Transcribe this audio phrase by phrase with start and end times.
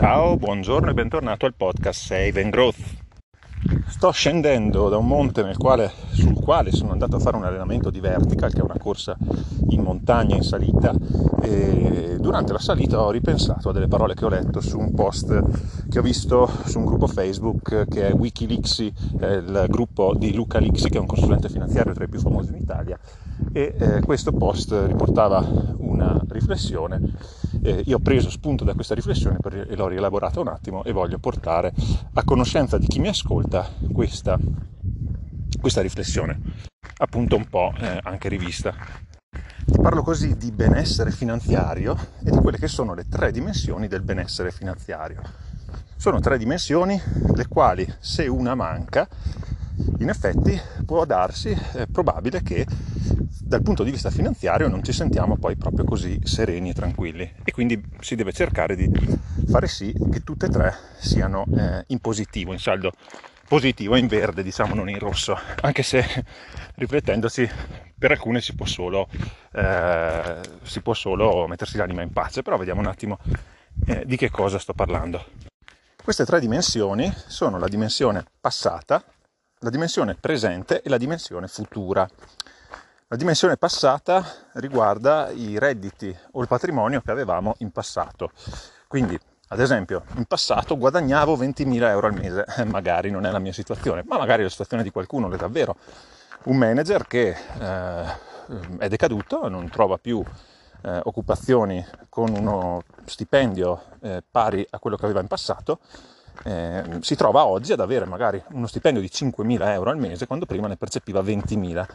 [0.00, 2.76] Ciao, buongiorno e bentornato al podcast Save and Growth.
[3.88, 7.98] Sto scendendo da un monte quale, sul quale sono andato a fare un allenamento di
[7.98, 9.16] vertical, che è una corsa
[9.70, 10.94] in montagna, in salita,
[11.42, 15.42] e durante la salita ho ripensato a delle parole che ho letto su un post
[15.90, 20.60] che ho visto su un gruppo Facebook che è Wikileaks, è il gruppo di Luca
[20.60, 22.96] Lixi, che è un consulente finanziario tra i più famosi in Italia,
[23.52, 25.44] e eh, questo post riportava
[25.78, 27.00] una riflessione.
[27.62, 30.92] Eh, io ho preso spunto da questa riflessione per, e l'ho rielaborata un attimo e
[30.92, 31.72] voglio portare
[32.14, 34.38] a conoscenza di chi mi ascolta questa,
[35.60, 36.40] questa riflessione,
[36.98, 38.72] appunto un po' eh, anche rivista.
[39.66, 44.02] Ti parlo così di benessere finanziario e di quelle che sono le tre dimensioni del
[44.02, 45.20] benessere finanziario.
[45.96, 47.00] Sono tre dimensioni
[47.34, 49.06] le quali se una manca
[49.98, 52.66] in effetti può darsi, è probabile che
[53.48, 57.50] dal punto di vista finanziario non ci sentiamo poi proprio così sereni e tranquilli e
[57.50, 58.90] quindi si deve cercare di
[59.48, 62.92] fare sì che tutte e tre siano eh, in positivo, in saldo
[63.48, 66.04] positivo, in verde, diciamo non in rosso, anche se
[66.74, 67.48] riflettendosi
[67.98, 69.08] per alcune si può solo,
[69.52, 73.18] eh, si può solo mettersi l'anima in pace, però vediamo un attimo
[73.86, 75.24] eh, di che cosa sto parlando.
[76.04, 79.02] Queste tre dimensioni sono la dimensione passata,
[79.60, 82.06] la dimensione presente e la dimensione futura.
[83.10, 84.22] La dimensione passata
[84.56, 88.32] riguarda i redditi o il patrimonio che avevamo in passato.
[88.86, 93.38] Quindi, ad esempio, in passato guadagnavo 20.000 euro al mese, eh, magari non è la
[93.38, 95.76] mia situazione, ma magari la situazione di qualcuno è davvero.
[96.44, 98.04] Un manager che eh,
[98.76, 100.22] è decaduto, non trova più
[100.82, 105.78] eh, occupazioni con uno stipendio eh, pari a quello che aveva in passato,
[106.44, 110.46] eh, si trova oggi ad avere magari uno stipendio di 5.000 euro al mese quando
[110.46, 111.86] prima ne percepiva 20.000.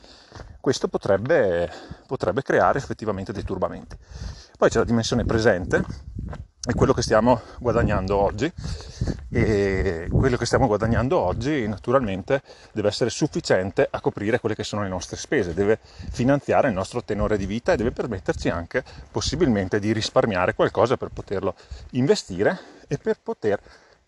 [0.60, 1.72] Questo potrebbe,
[2.08, 3.98] potrebbe creare effettivamente dei turbamenti.
[4.58, 5.84] Poi c'è la dimensione presente,
[6.66, 8.50] è quello che stiamo guadagnando oggi
[9.30, 12.42] e quello che stiamo guadagnando oggi naturalmente
[12.72, 17.04] deve essere sufficiente a coprire quelle che sono le nostre spese, deve finanziare il nostro
[17.04, 21.56] tenore di vita e deve permetterci anche possibilmente di risparmiare qualcosa per poterlo
[21.92, 22.58] investire
[22.88, 23.60] e per poter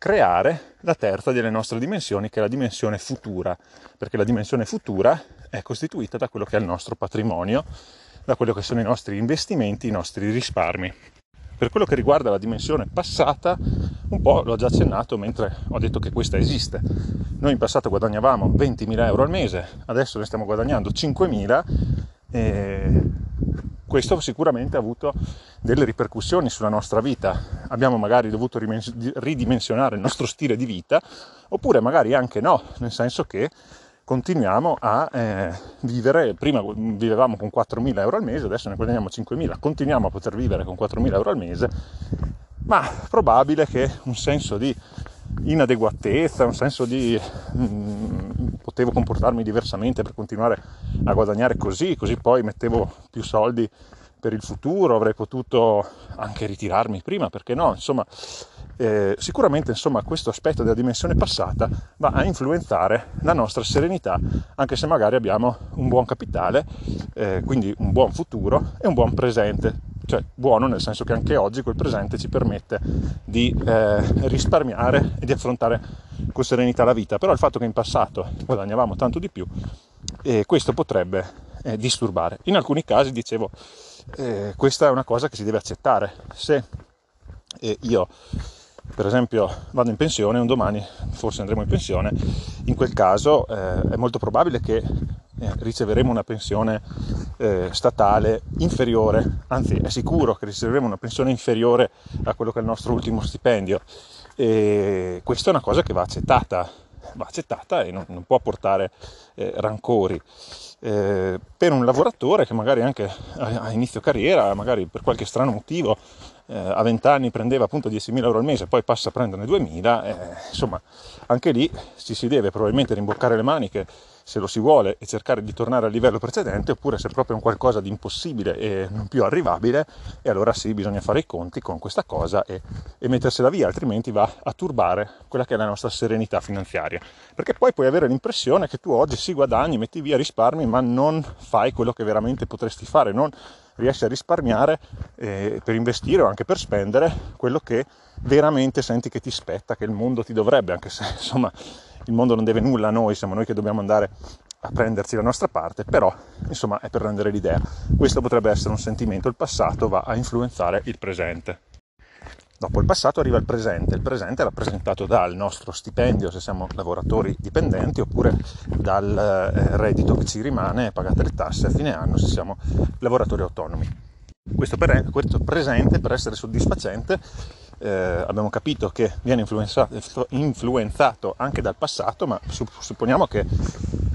[0.06, 3.58] creare la terza delle nostre dimensioni, che è la dimensione futura,
[3.98, 7.66] perché la dimensione futura è costituita da quello che è il nostro patrimonio,
[8.24, 10.94] da quello che sono i nostri investimenti, i nostri risparmi.
[11.58, 13.58] Per quello che riguarda la dimensione passata,
[14.10, 16.80] un po' l'ho già accennato mentre ho detto che questa esiste.
[17.40, 21.64] Noi in passato guadagnavamo 20.000 euro al mese, adesso ne stiamo guadagnando 5.000
[22.30, 23.02] e
[23.96, 25.14] questo sicuramente ha avuto
[25.62, 27.40] delle ripercussioni sulla nostra vita.
[27.70, 31.02] Abbiamo magari dovuto ridimensionare il nostro stile di vita,
[31.48, 33.50] oppure magari anche no, nel senso che
[34.04, 39.60] continuiamo a eh, vivere, prima vivevamo con 4.000 euro al mese, adesso ne guadagniamo 5.000,
[39.60, 41.70] continuiamo a poter vivere con 4.000 euro al mese,
[42.66, 44.76] ma probabile che un senso di
[45.46, 47.18] inadeguatezza, un senso di
[47.56, 48.25] mm,
[48.75, 50.62] potevo comportarmi diversamente per continuare
[51.06, 53.69] a guadagnare così, così poi mettevo più soldi
[54.19, 55.88] per il futuro, avrei potuto
[56.18, 57.69] anche ritirarmi prima, perché no?
[57.74, 58.06] Insomma,
[58.75, 64.19] eh, sicuramente insomma, questo aspetto della dimensione passata va a influenzare la nostra serenità,
[64.56, 66.66] anche se magari abbiamo un buon capitale,
[67.14, 71.36] eh, quindi un buon futuro e un buon presente cioè buono nel senso che anche
[71.36, 72.80] oggi quel presente ci permette
[73.24, 75.82] di eh, risparmiare e di affrontare
[76.32, 79.46] con serenità la vita, però il fatto che in passato guadagnavamo tanto di più,
[80.24, 81.26] eh, questo potrebbe
[81.64, 82.40] eh, disturbare.
[82.44, 83.50] In alcuni casi, dicevo,
[84.18, 86.14] eh, questa è una cosa che si deve accettare.
[86.34, 86.64] Se
[87.82, 88.08] io
[88.94, 92.12] per esempio vado in pensione, un domani forse andremo in pensione,
[92.66, 94.84] in quel caso eh, è molto probabile che
[95.40, 96.81] eh, riceveremo una pensione
[97.38, 101.91] eh, statale inferiore, anzi è sicuro che riceveremo una pensione inferiore
[102.23, 103.81] a quello che è il nostro ultimo stipendio
[104.35, 106.69] e questa è una cosa che va accettata,
[107.13, 108.91] va accettata e non, non può portare
[109.35, 110.22] eh, rancori.
[110.79, 115.52] Eh, per un lavoratore che magari anche a, a inizio carriera, magari per qualche strano
[115.52, 115.97] motivo,
[116.47, 120.05] eh, a 20 anni prendeva appunto 10.000 euro al mese, poi passa a prenderne 2.000,
[120.05, 120.16] eh,
[120.49, 120.79] insomma
[121.28, 123.88] anche lì ci si deve probabilmente rimboccare le maniche
[124.28, 127.36] se lo si vuole e cercare di tornare al livello precedente, oppure se è proprio
[127.36, 129.86] un qualcosa di impossibile e non più arrivabile,
[130.24, 132.60] e allora sì, bisogna fare i conti con questa cosa e,
[132.98, 137.00] e mettersela via, altrimenti va a turbare quella che è la nostra serenità finanziaria.
[137.36, 141.24] Perché poi puoi avere l'impressione che tu oggi si guadagni, metti via risparmi, ma non
[141.38, 143.30] fai quello che veramente potresti fare, non
[143.76, 144.80] riesci a risparmiare
[145.18, 147.86] eh, per investire o anche per spendere quello che
[148.22, 151.52] veramente senti che ti spetta, che il mondo ti dovrebbe, anche se insomma
[152.05, 154.09] il mondo non deve nulla a noi, siamo noi che dobbiamo andare
[154.59, 156.13] a prenderci la nostra parte, però
[156.47, 157.61] insomma è per rendere l'idea.
[157.96, 161.59] Questo potrebbe essere un sentimento, il passato va a influenzare il presente.
[162.57, 166.67] Dopo il passato arriva il presente, il presente è rappresentato dal nostro stipendio se siamo
[166.73, 168.34] lavoratori dipendenti oppure
[168.66, 172.57] dal eh, reddito che ci rimane pagate le tasse a fine anno se siamo
[172.99, 173.87] lavoratori autonomi.
[174.55, 177.19] Questo, per, questo presente per essere soddisfacente
[177.80, 177.90] eh,
[178.28, 183.46] abbiamo capito che viene influenzato, influenzato, anche dal passato, ma supponiamo che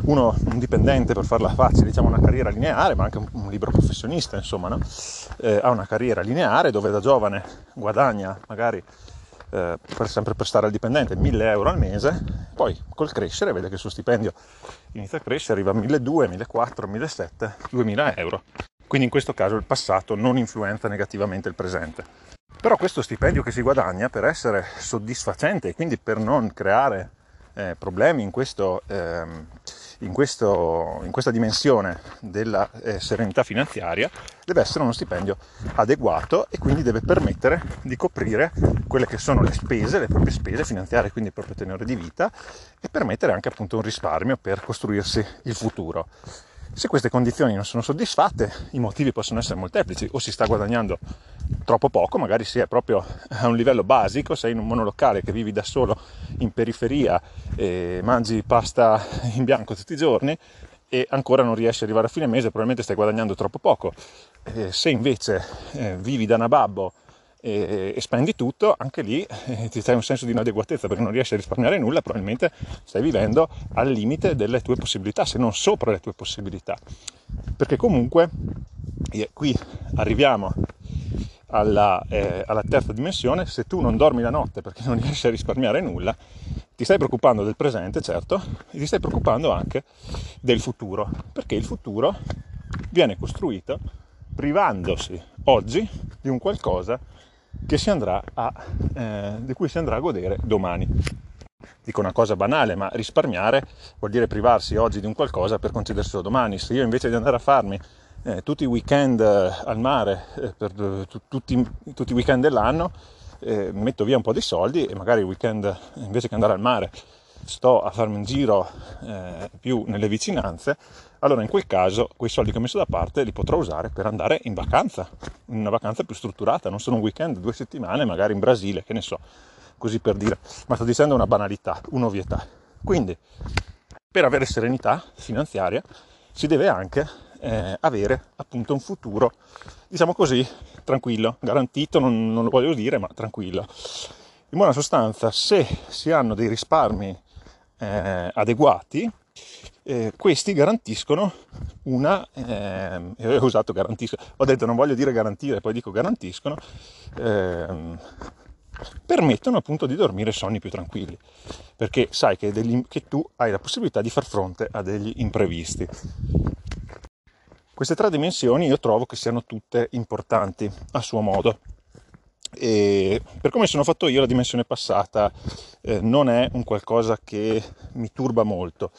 [0.03, 3.71] uno, un dipendente, per farla facile, diciamo una carriera lineare, ma anche un, un libero
[3.71, 4.81] professionista, insomma, no?
[5.39, 7.43] eh, ha una carriera lineare dove da giovane
[7.75, 8.83] guadagna magari
[9.51, 12.23] eh, per sempre per stare al dipendente 1000 euro al mese,
[12.55, 14.33] poi col crescere vede che il suo stipendio
[14.93, 18.43] inizia a crescere, arriva a 1200, 1400, 1700, 2000 euro.
[18.87, 22.05] Quindi in questo caso il passato non influenza negativamente il presente.
[22.61, 27.11] Però questo stipendio che si guadagna per essere soddisfacente e quindi per non creare
[27.55, 29.47] eh, problemi in questo, ehm,
[30.01, 34.11] in, questo, in questa dimensione della eh, serenità finanziaria
[34.45, 35.37] deve essere uno stipendio
[35.75, 38.53] adeguato e quindi deve permettere di coprire
[38.87, 42.31] quelle che sono le spese, le proprie spese finanziarie, quindi il proprio tenore di vita
[42.81, 46.09] e permettere anche appunto un risparmio per costruirsi il futuro.
[46.73, 50.99] Se queste condizioni non sono soddisfatte, i motivi possono essere molteplici, o si sta guadagnando
[51.65, 55.33] troppo poco, magari si è proprio a un livello basico, sei in un monolocale che
[55.33, 55.97] vivi da solo
[56.39, 57.21] in periferia
[57.55, 60.37] e mangi pasta in bianco tutti i giorni
[60.89, 63.93] e ancora non riesci ad arrivare a fine mese, probabilmente stai guadagnando troppo poco.
[64.71, 66.93] Se invece eh, vivi da nababbo
[67.41, 71.13] e, e spendi tutto, anche lì eh, ti stai un senso di inadeguatezza perché non
[71.13, 72.53] riesci a risparmiare nulla, probabilmente
[72.85, 76.77] stai vivendo al limite delle tue possibilità, se non sopra le tue possibilità.
[77.57, 78.29] Perché comunque,
[79.33, 79.57] qui
[79.97, 80.53] arriviamo
[81.51, 85.31] alla, eh, alla, terza dimensione, se tu non dormi la notte perché non riesci a
[85.31, 86.17] risparmiare nulla,
[86.77, 89.85] ti stai preoccupando del presente, certo, e ti stai preoccupando anche
[90.41, 92.17] del futuro, perché il futuro
[92.91, 93.79] viene costruito
[94.35, 95.87] privandosi oggi
[96.21, 96.99] di un qualcosa
[98.35, 98.53] a,
[98.95, 100.87] eh, di cui si andrà a godere domani.
[101.83, 103.67] Dico una cosa banale, ma risparmiare
[103.99, 106.59] vuol dire privarsi oggi di un qualcosa per concederselo domani.
[106.59, 107.79] Se io invece di andare a farmi
[108.23, 112.93] eh, tutti i weekend eh, al mare, eh, per tu, tutti, tutti, i weekend dell'anno,
[113.41, 116.61] eh, metto via un po' di soldi e magari il weekend invece che andare al
[116.61, 116.91] mare
[117.45, 118.69] sto a farmi un giro
[119.03, 120.77] eh, più nelle vicinanze,
[121.21, 124.07] allora in quel caso quei soldi che ho messo da parte li potrò usare per
[124.07, 125.09] andare in vacanza,
[125.47, 128.93] in una vacanza più strutturata, non solo un weekend, due settimane, magari in Brasile, che
[128.93, 129.19] ne so,
[129.79, 132.47] così per dire, ma sto dicendo una banalità, un'ovvietà.
[132.83, 133.17] Quindi,
[134.11, 135.83] per avere serenità finanziaria
[136.33, 137.07] si deve anche
[137.41, 139.33] eh, avere appunto un futuro,
[139.89, 140.47] diciamo così,
[140.85, 143.67] tranquillo, garantito, non, non lo voglio dire, ma tranquillo.
[144.53, 147.17] In buona sostanza, se si hanno dei risparmi
[147.79, 149.11] eh, adeguati,
[149.91, 151.33] eh, questi garantiscono
[151.85, 156.57] una, eh, ho usato garantiscono, ho detto non voglio dire garantire, poi dico garantiscono,
[157.19, 157.99] ehm,
[159.05, 161.19] permettono appunto di dormire sonni più tranquilli,
[161.75, 165.87] perché sai che, degli, che tu hai la possibilità di far fronte a degli imprevisti.
[167.75, 171.59] Queste tre dimensioni io trovo che siano tutte importanti a suo modo.
[172.53, 175.33] E per come sono fatto io la dimensione passata
[175.83, 178.91] eh, non è un qualcosa che mi turba molto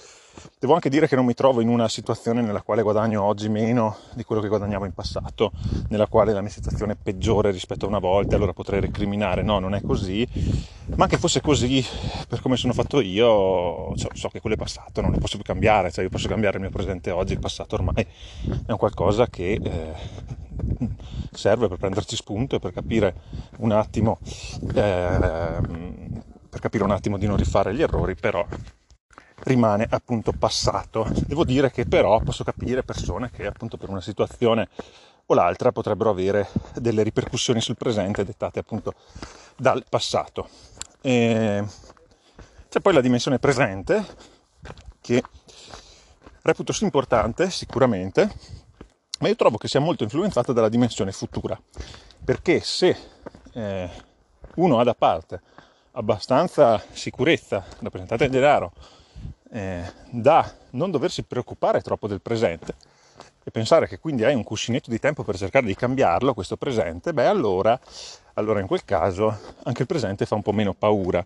[0.59, 3.97] Devo anche dire che non mi trovo in una situazione nella quale guadagno oggi meno
[4.13, 5.51] di quello che guadagnavo in passato,
[5.89, 9.41] nella quale la mia situazione è peggiore rispetto a una volta, allora potrei recriminare.
[9.41, 10.27] No, non è così.
[10.95, 11.83] Ma anche fosse così,
[12.27, 15.45] per come sono fatto io, so, so che quello è passato, non lo posso più
[15.45, 15.91] cambiare.
[15.91, 18.05] Cioè, io posso cambiare il mio presente oggi, il passato ormai
[18.65, 19.93] è un qualcosa che eh,
[21.31, 23.15] serve per prenderci spunto e per capire
[23.57, 24.19] un attimo.
[24.73, 25.59] Eh,
[26.51, 28.45] per capire un attimo di non rifare gli errori, però
[29.43, 31.07] rimane appunto passato.
[31.25, 34.69] Devo dire che però posso capire persone che appunto per una situazione
[35.25, 38.93] o l'altra potrebbero avere delle ripercussioni sul presente dettate appunto
[39.55, 40.49] dal passato.
[41.01, 41.63] E
[42.69, 44.05] c'è poi la dimensione presente
[44.99, 45.23] che
[46.41, 48.33] reputo importante sicuramente,
[49.19, 51.59] ma io trovo che sia molto influenzata dalla dimensione futura,
[52.23, 52.95] perché se
[53.53, 53.89] eh,
[54.55, 55.41] uno ha da parte
[55.93, 58.71] abbastanza sicurezza rappresentata in denaro
[59.51, 62.75] eh, da non doversi preoccupare troppo del presente
[63.43, 67.13] e pensare che quindi hai un cuscinetto di tempo per cercare di cambiarlo, questo presente,
[67.13, 67.79] beh allora,
[68.33, 71.25] allora in quel caso anche il presente fa un po' meno paura.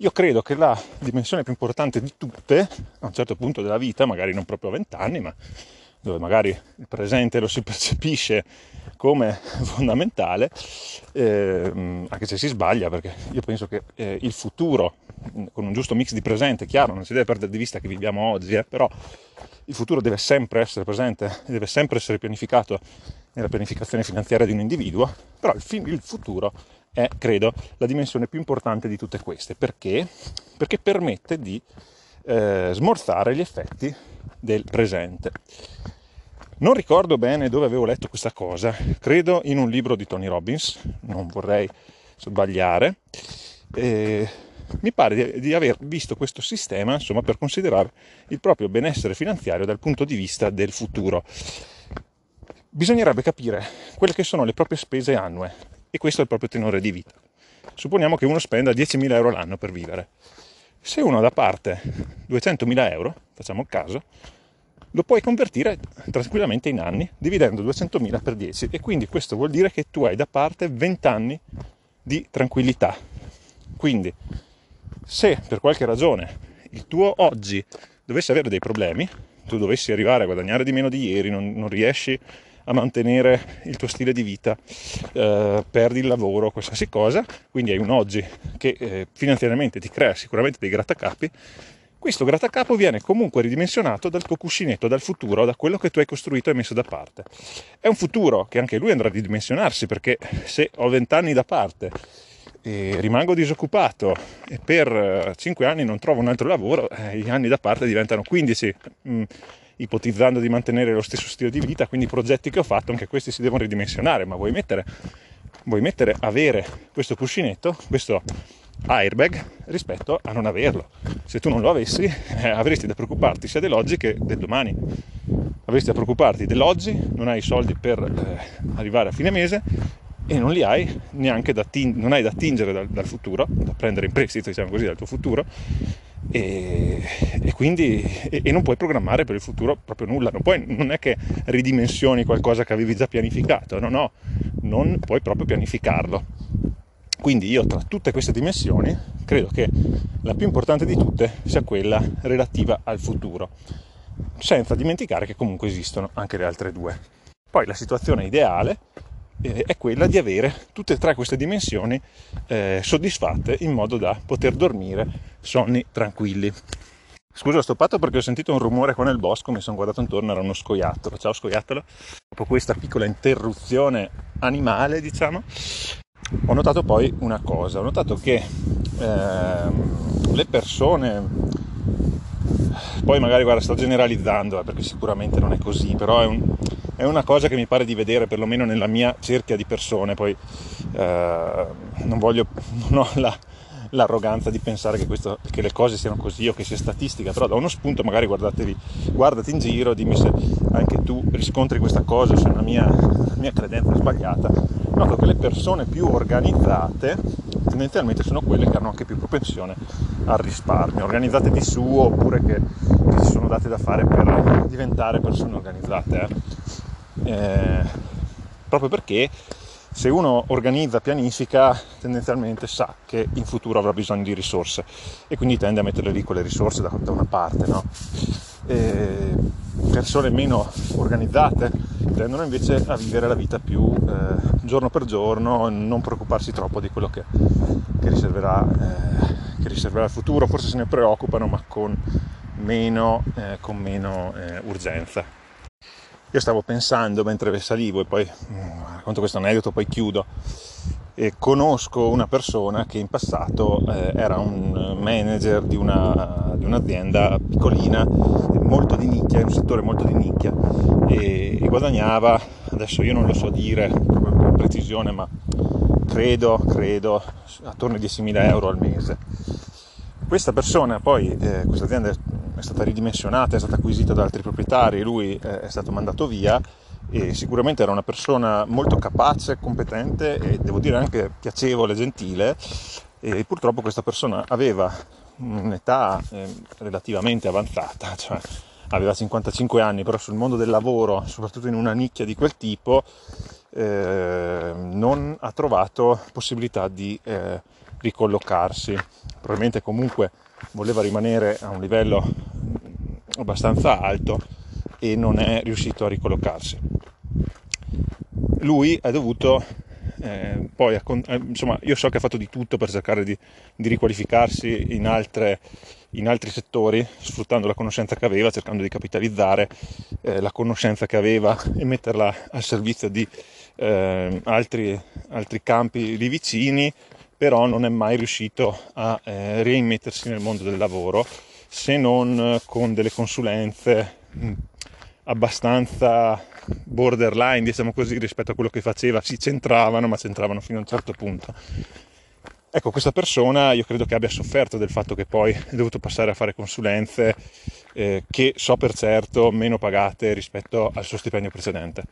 [0.00, 2.68] Io credo che la dimensione più importante di tutte,
[3.00, 5.34] a un certo punto della vita, magari non proprio a vent'anni, ma
[6.00, 8.44] dove magari il presente lo si percepisce
[8.96, 10.50] come fondamentale,
[11.12, 11.70] eh,
[12.08, 14.94] anche se si sbaglia, perché io penso che eh, il futuro,
[15.52, 18.22] con un giusto mix di presente, chiaro, non si deve perdere di vista che viviamo
[18.22, 18.88] oggi, eh, però
[19.64, 22.78] il futuro deve sempre essere presente, deve sempre essere pianificato
[23.32, 26.52] nella pianificazione finanziaria di un individuo, però il, il futuro
[26.92, 29.54] è, credo, la dimensione più importante di tutte queste.
[29.54, 30.08] Perché?
[30.56, 31.60] Perché permette di
[32.24, 33.94] eh, smorzare gli effetti
[34.46, 35.30] del presente.
[36.58, 40.80] Non ricordo bene dove avevo letto questa cosa, credo in un libro di Tony Robbins,
[41.00, 41.68] non vorrei
[42.16, 42.96] sbagliare.
[43.74, 44.26] E
[44.80, 47.92] mi pare di, di, aver visto questo sistema insomma, per considerare
[48.28, 51.24] il proprio benessere finanziario dal punto di vista del futuro.
[52.70, 53.64] Bisognerebbe capire
[53.96, 55.52] quelle che sono le proprie spese annue
[55.90, 57.12] e questo è il proprio tenore di vita.
[57.74, 60.08] Supponiamo che uno spenda 10.000 euro l'anno per vivere.
[60.80, 61.80] Se uno ha da parte
[62.30, 64.02] 200.000 euro, facciamo il caso,
[64.96, 65.78] lo puoi convertire
[66.10, 70.16] tranquillamente in anni, dividendo 200.000 per 10 e quindi questo vuol dire che tu hai
[70.16, 71.38] da parte 20 anni
[72.02, 72.96] di tranquillità.
[73.76, 74.12] Quindi,
[75.04, 76.38] se per qualche ragione
[76.70, 77.62] il tuo oggi
[78.06, 79.06] dovesse avere dei problemi,
[79.46, 82.18] tu dovessi arrivare a guadagnare di meno di ieri, non, non riesci
[82.64, 84.56] a mantenere il tuo stile di vita,
[85.12, 88.24] eh, perdi il lavoro, qualsiasi cosa, quindi hai un oggi
[88.56, 91.30] che eh, finanziariamente ti crea sicuramente dei grattacapi,
[92.06, 96.04] questo grattacapo viene comunque ridimensionato dal tuo cuscinetto, dal futuro, da quello che tu hai
[96.04, 97.24] costruito e messo da parte.
[97.80, 101.42] È un futuro che anche lui andrà a ridimensionarsi perché se ho 20 anni da
[101.42, 101.90] parte
[102.62, 104.14] e rimango disoccupato
[104.48, 107.86] e per 5 eh, anni non trovo un altro lavoro, eh, gli anni da parte
[107.86, 109.22] diventano 15, mh, mm,
[109.78, 113.08] ipotizzando di mantenere lo stesso stile di vita, quindi i progetti che ho fatto anche
[113.08, 114.84] questi si devono ridimensionare, ma vuoi mettere,
[115.66, 118.22] vuoi mettere avere questo cuscinetto, questo
[118.86, 120.88] airbag rispetto a non averlo.
[121.24, 124.74] Se tu non lo avessi, eh, avresti da preoccuparti sia dell'oggi che del domani.
[125.64, 129.62] Avresti da preoccuparti dell'oggi, non hai i soldi per eh, arrivare a fine mese
[130.28, 133.72] e non li hai neanche da, ting- non hai da attingere dal, dal, futuro, da
[133.72, 135.44] prendere in prestito, diciamo così, dal tuo futuro.
[136.30, 137.02] E,
[137.42, 140.90] e quindi e, e non puoi programmare per il futuro proprio nulla, non, puoi, non
[140.90, 141.16] è che
[141.46, 144.10] ridimensioni qualcosa che avevi già pianificato, no, no,
[144.62, 146.24] non puoi proprio pianificarlo
[147.26, 149.68] quindi io tra tutte queste dimensioni credo che
[150.22, 153.50] la più importante di tutte sia quella relativa al futuro,
[154.38, 156.96] senza dimenticare che comunque esistono anche le altre due.
[157.50, 158.78] Poi la situazione ideale
[159.40, 162.00] eh, è quella di avere tutte e tre queste dimensioni
[162.46, 166.52] eh, soddisfatte in modo da poter dormire sonni tranquilli.
[167.38, 170.32] Scusa, ho stoppato perché ho sentito un rumore qua nel bosco, mi sono guardato intorno,
[170.32, 171.18] era uno scoiattolo.
[171.18, 171.84] Ciao scoiattolo.
[172.30, 175.42] Dopo questa piccola interruzione animale, diciamo,
[176.46, 178.42] ho notato poi una cosa, ho notato che
[178.98, 179.70] eh,
[180.32, 181.28] le persone,
[183.04, 186.42] poi magari guarda sto generalizzando eh, perché sicuramente non è così, però è, un,
[186.96, 190.36] è, una cosa che mi pare di vedere perlomeno nella mia cerchia di persone, poi
[190.92, 191.66] eh,
[192.04, 192.46] non voglio,
[192.88, 193.36] non ho la,
[193.90, 197.46] l'arroganza di pensare che, questo, che, le cose siano così o che sia statistica, però
[197.46, 198.76] da uno spunto magari guardatevi,
[199.12, 200.30] guardati in giro, dimmi se
[200.72, 202.88] anche tu riscontri questa cosa, se è una mia,
[203.36, 204.84] mia credenza sbagliata.
[204.96, 207.18] Noto che le persone più organizzate
[207.68, 209.74] tendenzialmente sono quelle che hanno anche più propensione
[210.24, 215.20] al risparmio, organizzate di su oppure che, che si sono date da fare per diventare
[215.20, 216.28] persone organizzate.
[217.24, 217.30] Eh.
[217.30, 217.84] Eh,
[218.66, 219.28] proprio perché
[219.92, 224.82] se uno organizza, pianifica, tendenzialmente sa che in futuro avrà bisogno di risorse
[225.28, 227.66] e quindi tende a mettere lì quelle risorse da, da una parte.
[227.66, 227.84] No?
[229.96, 231.70] Persone meno organizzate
[232.14, 236.90] tendono invece a vivere la vita più eh, giorno per giorno, non preoccuparsi troppo di
[236.90, 237.24] quello che,
[238.02, 241.96] che, riserverà, eh, che, riserverà, il futuro, forse se ne preoccupano ma con
[242.56, 245.24] meno, eh, con meno eh, urgenza.
[246.32, 250.24] Io stavo pensando mentre salivo e poi mm, racconto questo aneddoto, poi chiudo.
[251.14, 257.38] E conosco una persona che in passato eh, era un manager di, una, di, un'azienda
[257.38, 260.52] piccolina, molto di nicchia, in un settore molto di nicchia
[261.08, 262.38] e, e guadagnava,
[262.70, 265.26] adesso io non lo so dire con precisione, ma
[266.06, 267.22] credo, credo,
[267.64, 269.16] attorno ai 10.000 euro al mese.
[270.26, 272.12] Questa persona poi, eh, questa azienda
[272.56, 276.60] è stata ridimensionata, è stata acquisita da altri proprietari, lui eh, è stato mandato via
[277.10, 282.56] e sicuramente era una persona molto capace, competente e devo dire anche piacevole, gentile
[283.20, 284.92] e purtroppo questa persona aveva
[285.36, 286.46] un'età eh,
[286.78, 288.40] relativamente avanzata, cioè
[288.90, 293.02] aveva 55 anni, però sul mondo del lavoro, soprattutto in una nicchia di quel tipo,
[293.70, 297.60] eh, non ha trovato possibilità di eh,
[297.98, 298.96] ricollocarsi.
[299.40, 300.30] Probabilmente comunque
[300.72, 302.24] voleva rimanere a un livello
[303.36, 304.38] abbastanza alto
[304.98, 306.78] e non è riuscito a ricollocarsi.
[308.60, 309.62] Lui ha dovuto
[310.22, 313.36] eh, poi, eh, insomma, io so che ha fatto di tutto per cercare di,
[313.74, 315.60] di riqualificarsi in, altre,
[316.10, 319.68] in, altri settori, sfruttando la conoscenza che aveva, cercando di capitalizzare
[320.22, 323.26] eh, la conoscenza che aveva e metterla al servizio di
[323.76, 326.92] eh, altri, altri campi lì vicini,
[327.36, 331.26] però non è mai riuscito a eh, reimettersi nel mondo del lavoro
[331.68, 334.52] se non con delle consulenze mh,
[335.24, 336.42] abbastanza
[336.84, 340.86] borderline, diciamo così, rispetto a quello che faceva, si centravano, ma centravano fino a un
[340.86, 341.54] certo punto.
[342.70, 346.32] Ecco, questa persona io credo che abbia sofferto del fatto che poi è dovuto passare
[346.32, 347.34] a fare consulenze
[347.94, 352.02] eh, che so per certo meno pagate rispetto al suo stipendio precedente.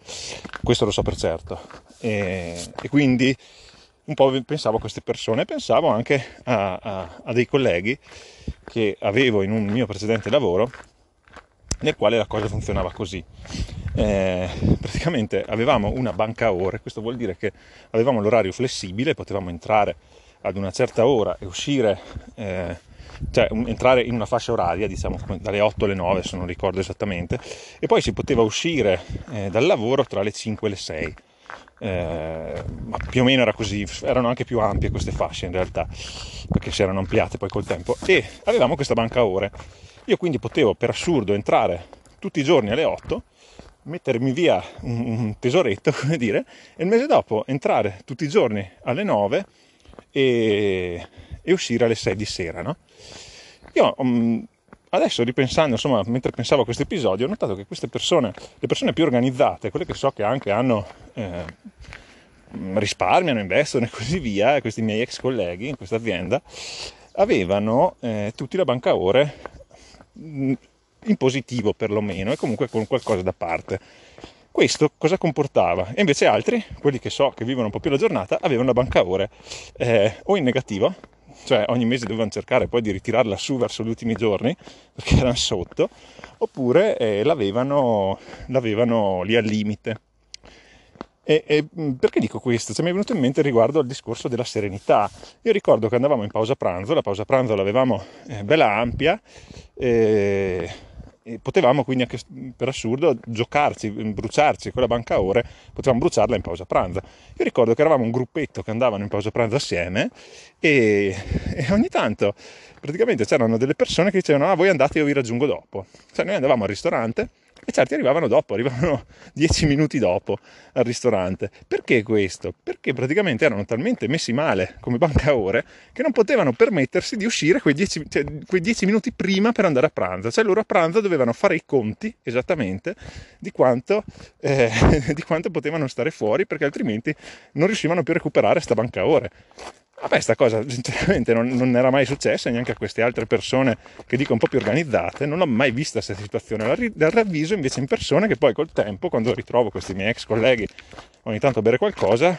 [0.62, 1.60] Questo lo so per certo.
[2.00, 3.36] E, e quindi
[4.04, 7.98] un po' pensavo a queste persone, pensavo anche a, a, a dei colleghi
[8.64, 10.70] che avevo in un mio precedente lavoro
[11.80, 13.22] nel quale la cosa funzionava così.
[13.96, 14.48] Eh,
[14.80, 17.52] praticamente avevamo una banca ore, questo vuol dire che
[17.90, 19.96] avevamo l'orario flessibile, potevamo entrare
[20.40, 22.00] ad una certa ora e uscire,
[22.34, 22.76] eh,
[23.30, 26.80] cioè un, entrare in una fascia oraria, diciamo dalle 8 alle 9 se non ricordo
[26.80, 27.38] esattamente,
[27.78, 31.14] e poi si poteva uscire eh, dal lavoro tra le 5 e le 6.
[31.78, 35.86] Eh, ma più o meno era così, erano anche più ampie queste fasce in realtà,
[36.48, 37.96] perché si erano ampliate poi col tempo.
[38.06, 39.50] E avevamo questa banca ore.
[40.06, 41.86] Io quindi potevo per assurdo entrare
[42.18, 43.22] tutti i giorni alle 8
[43.84, 46.44] mettermi via un tesoretto, come dire,
[46.76, 49.44] e il mese dopo entrare tutti i giorni alle 9
[50.10, 51.06] e,
[51.42, 52.62] e uscire alle 6 di sera.
[52.62, 52.76] No?
[53.72, 54.46] Io um,
[54.94, 58.92] adesso ripensando, insomma, mentre pensavo a questo episodio, ho notato che queste persone, le persone
[58.92, 61.44] più organizzate, quelle che so che anche hanno eh,
[62.74, 66.40] risparmiano, investono e così via, questi miei ex colleghi in questa azienda,
[67.12, 69.52] avevano eh, tutti la banca ore
[70.16, 73.80] in positivo perlomeno e comunque con qualcosa da parte.
[74.50, 75.88] Questo cosa comportava?
[75.94, 78.72] E invece altri, quelli che so che vivono un po' più la giornata, avevano la
[78.72, 79.28] banca ore
[79.76, 80.94] eh, o in negativo,
[81.44, 84.56] cioè ogni mese dovevano cercare poi di ritirarla su verso gli ultimi giorni
[84.92, 85.88] perché erano sotto,
[86.38, 90.00] oppure eh, l'avevano, l'avevano lì al limite.
[91.26, 91.64] E, e,
[91.98, 92.74] perché dico questo?
[92.74, 95.10] Cioè, mi è venuto in mente riguardo al discorso della serenità.
[95.42, 99.20] Io ricordo che andavamo in pausa pranzo, la pausa pranzo l'avevamo eh, bella ampia,
[99.74, 100.70] eh,
[101.26, 102.18] e potevamo quindi anche
[102.54, 107.00] per assurdo giocarci, bruciarci quella banca ore, potevamo bruciarla in pausa pranzo.
[107.38, 110.10] Io ricordo che eravamo un gruppetto che andavano in pausa pranzo assieme
[110.58, 111.16] e,
[111.54, 112.34] e ogni tanto
[112.78, 115.86] praticamente c'erano delle persone che dicevano ah voi andate io vi raggiungo dopo.
[116.12, 117.30] Cioè noi andavamo al ristorante
[117.64, 120.38] e certi arrivavano dopo, arrivavano dieci minuti dopo
[120.72, 121.50] al ristorante.
[121.66, 122.52] Perché questo?
[122.62, 127.60] Perché praticamente erano talmente messi male come banca ore che non potevano permettersi di uscire
[127.60, 130.30] quei dieci, cioè, quei dieci minuti prima per andare a pranzo.
[130.30, 132.94] Cioè loro a pranzo dovevano fare i conti esattamente
[133.38, 134.04] di quanto,
[134.40, 134.70] eh,
[135.14, 137.14] di quanto potevano stare fuori perché altrimenti
[137.52, 139.30] non riuscivano più a recuperare questa banca ore.
[140.06, 144.18] A sta cosa sinceramente non, non, era mai successa neanche a queste altre persone che
[144.18, 147.86] dico un po' più organizzate, non ho mai visto questa situazione dal ravviso invece in
[147.86, 150.68] persone che poi col tempo, quando ritrovo questi miei ex colleghi
[151.22, 152.38] ogni tanto a bere qualcosa,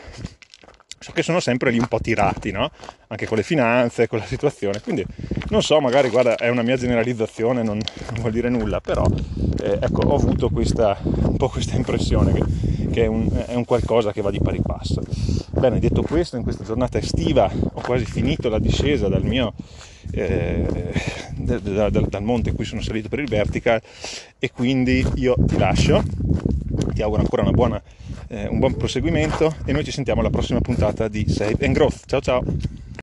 [1.00, 2.70] so che sono sempre lì un po' tirati, no?
[3.08, 4.82] Anche con le finanze, con la situazione.
[4.82, 5.04] Quindi
[5.50, 9.06] non so, magari guarda, è una mia generalizzazione, non, non vuol dire nulla, però
[9.62, 12.44] eh, ecco, ho avuto questa, un po' questa impressione che,
[12.96, 15.02] che è, un, è un qualcosa che va di pari passo.
[15.50, 19.54] Bene, detto questo, in questa giornata estiva ho quasi finito la discesa dal mio
[20.12, 20.66] eh,
[21.36, 23.82] da, da, dal monte in cui sono salito per il vertical
[24.40, 26.02] e quindi io ti lascio,
[26.94, 27.84] ti auguro ancora buona,
[28.30, 32.04] eh, un buon proseguimento e noi ci sentiamo alla prossima puntata di Save and Growth.
[32.06, 32.86] Ciao ciao!